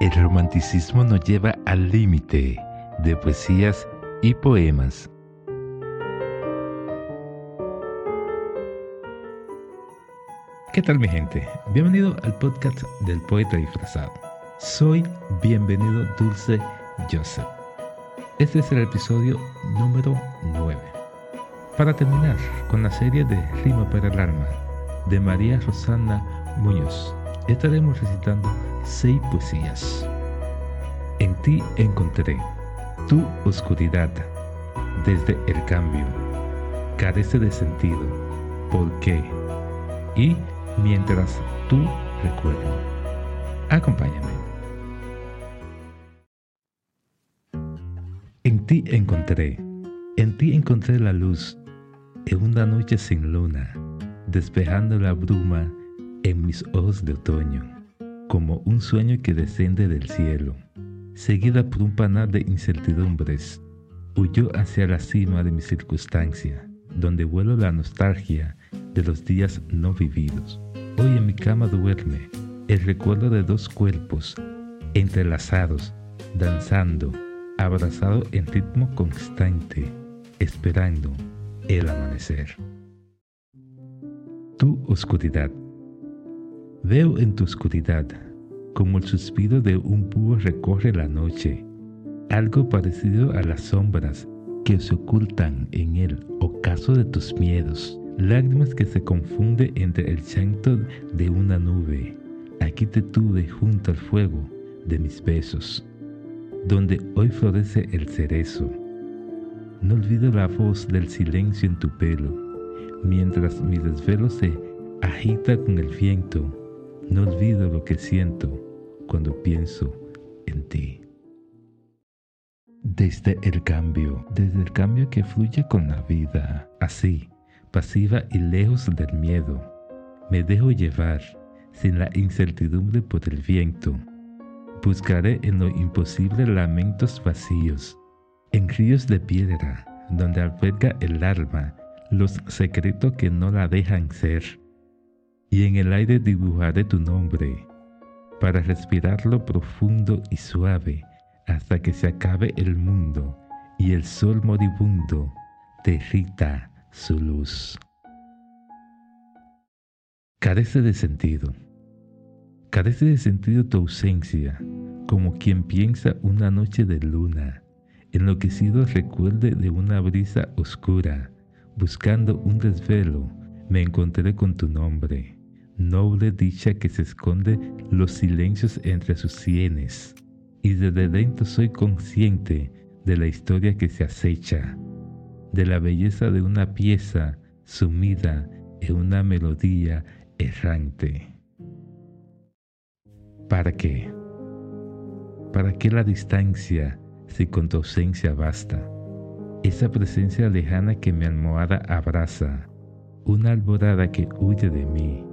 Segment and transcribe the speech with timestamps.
[0.00, 2.58] el romanticismo nos lleva al límite
[2.98, 3.86] de poesías
[4.22, 5.08] y poemas.
[10.72, 11.46] ¿Qué tal mi gente?
[11.72, 14.12] Bienvenido al podcast del poeta disfrazado.
[14.58, 15.04] Soy
[15.40, 16.58] Bienvenido Dulce
[17.10, 17.46] Joseph.
[18.40, 19.38] Este es el episodio
[19.74, 20.80] número 9.
[21.78, 22.36] Para terminar
[22.68, 24.48] con la serie de Rima para el Alma
[25.06, 26.24] de María Rosana
[26.58, 27.14] Muñoz,
[27.48, 28.50] estaremos recitando
[28.84, 30.06] seis poesías.
[31.18, 32.38] En ti encontré
[33.08, 34.10] tu oscuridad
[35.04, 36.04] desde el cambio.
[36.96, 38.00] Carece de sentido.
[38.70, 39.22] ¿Por qué?
[40.16, 40.36] Y
[40.82, 41.78] mientras tú
[42.22, 42.78] recuerdo.
[43.70, 44.32] Acompáñame.
[48.44, 49.58] En ti encontré,
[50.16, 51.56] en ti encontré la luz,
[52.26, 53.72] en una noche sin luna,
[54.26, 55.72] despejando la bruma
[56.24, 57.62] en mis ojos de otoño,
[58.28, 60.56] como un sueño que desciende del cielo,
[61.14, 63.60] seguida por un panal de incertidumbres,
[64.16, 68.56] huyó hacia la cima de mi circunstancia, donde vuelo la nostalgia
[68.94, 70.60] de los días no vividos.
[70.98, 72.30] Hoy en mi cama duerme
[72.68, 74.34] el recuerdo de dos cuerpos
[74.94, 75.92] entrelazados,
[76.38, 77.12] danzando,
[77.58, 79.84] abrazados en ritmo constante,
[80.38, 81.12] esperando
[81.68, 82.56] el amanecer.
[84.56, 85.50] Tu oscuridad.
[86.86, 88.06] Veo en tu oscuridad
[88.74, 91.64] como el suspiro de un búho recorre la noche,
[92.28, 94.28] algo parecido a las sombras
[94.66, 100.20] que se ocultan en el ocaso de tus miedos lágrimas que se confunde entre el
[100.22, 100.78] llanto
[101.14, 102.18] de una nube.
[102.60, 104.46] Aquí te tuve junto al fuego
[104.84, 105.86] de mis besos,
[106.66, 108.70] donde hoy florece el cerezo.
[109.80, 112.30] No olvido la voz del silencio en tu pelo,
[113.02, 114.52] mientras mi desvelo se
[115.00, 116.63] agita con el viento.
[117.10, 118.48] No olvido lo que siento
[119.08, 119.94] cuando pienso
[120.46, 121.00] en ti.
[122.82, 127.28] Desde el cambio, desde el cambio que fluye con la vida, así
[127.74, 129.60] pasiva y lejos del miedo.
[130.30, 131.20] Me dejo llevar
[131.72, 133.98] sin la incertidumbre por el viento.
[134.80, 137.98] Buscaré en lo imposible lamentos vacíos,
[138.52, 141.74] en ríos de piedra, donde alberga el alma
[142.12, 144.60] los secretos que no la dejan ser.
[145.54, 147.64] Y en el aire dibujaré tu nombre,
[148.40, 151.04] para respirarlo profundo y suave
[151.46, 153.38] hasta que se acabe el mundo
[153.78, 155.32] y el sol moribundo
[155.84, 157.78] derrita su luz.
[160.40, 161.52] Carece de sentido.
[162.70, 164.58] Carece de sentido tu ausencia,
[165.06, 167.62] como quien piensa una noche de luna,
[168.10, 171.30] enloquecido recuerde de una brisa oscura,
[171.76, 173.30] buscando un desvelo,
[173.68, 175.33] me encontré con tu nombre,
[175.76, 177.58] noble dicha que se esconde
[177.90, 180.14] los silencios entre sus sienes,
[180.62, 182.72] y desde dentro soy consciente
[183.04, 184.76] de la historia que se acecha
[185.54, 188.48] de la belleza de una pieza sumida
[188.80, 190.04] en una melodía
[190.38, 191.32] errante.
[193.48, 194.12] ¿Para qué?
[195.52, 196.98] ¿Para qué la distancia
[197.28, 198.84] si con tu ausencia basta?
[199.62, 202.68] Esa presencia lejana que mi almohada abraza,
[203.24, 205.24] una alborada que huye de mí.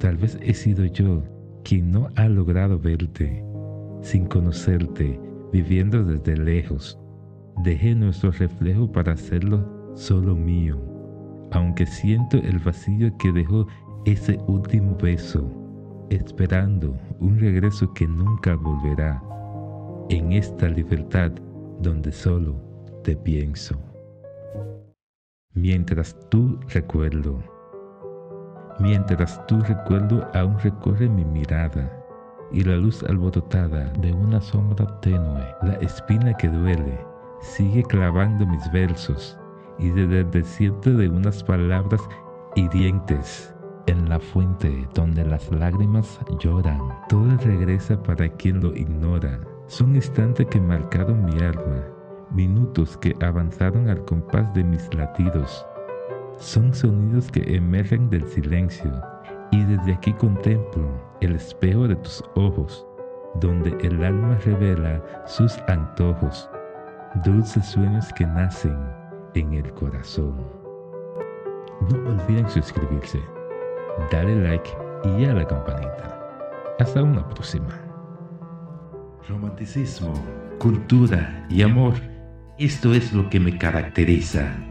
[0.00, 1.22] Tal vez he sido yo
[1.62, 3.44] quien no ha logrado verte,
[4.02, 5.20] sin conocerte,
[5.52, 6.98] viviendo desde lejos,
[7.64, 10.80] Dejé nuestro reflejo para hacerlo solo mío,
[11.50, 13.66] aunque siento el vacío que dejó
[14.06, 15.52] ese último beso,
[16.08, 19.22] esperando un regreso que nunca volverá,
[20.08, 21.32] en esta libertad
[21.80, 22.56] donde solo
[23.04, 23.78] te pienso.
[25.52, 27.42] Mientras tú recuerdo,
[28.80, 31.90] mientras tú recuerdo aún recorre mi mirada
[32.50, 36.98] y la luz alborotada de una sombra tenue, la espina que duele,
[37.40, 39.38] sigue clavando mis versos
[39.78, 42.00] y desde el desierto de unas palabras
[42.56, 43.54] hirientes
[43.86, 49.40] en la fuente donde las lágrimas lloran, todo regresa para quien lo ignora.
[49.66, 51.84] Son instantes que marcaron mi alma,
[52.30, 55.66] minutos que avanzaron al compás de mis latidos.
[56.40, 58.90] Son sonidos que emergen del silencio
[59.50, 60.88] y desde aquí contemplo
[61.20, 62.86] el espejo de tus ojos,
[63.42, 66.48] donde el alma revela sus antojos
[67.26, 68.74] dulces sueños que nacen
[69.34, 70.34] en el corazón.
[71.90, 73.20] No olviden suscribirse,
[74.10, 74.70] darle like
[75.18, 76.74] y a la campanita.
[76.78, 77.78] Hasta una próxima.
[79.28, 80.14] Romanticismo,
[80.58, 81.96] cultura y amor,
[82.56, 84.69] esto es lo que me caracteriza.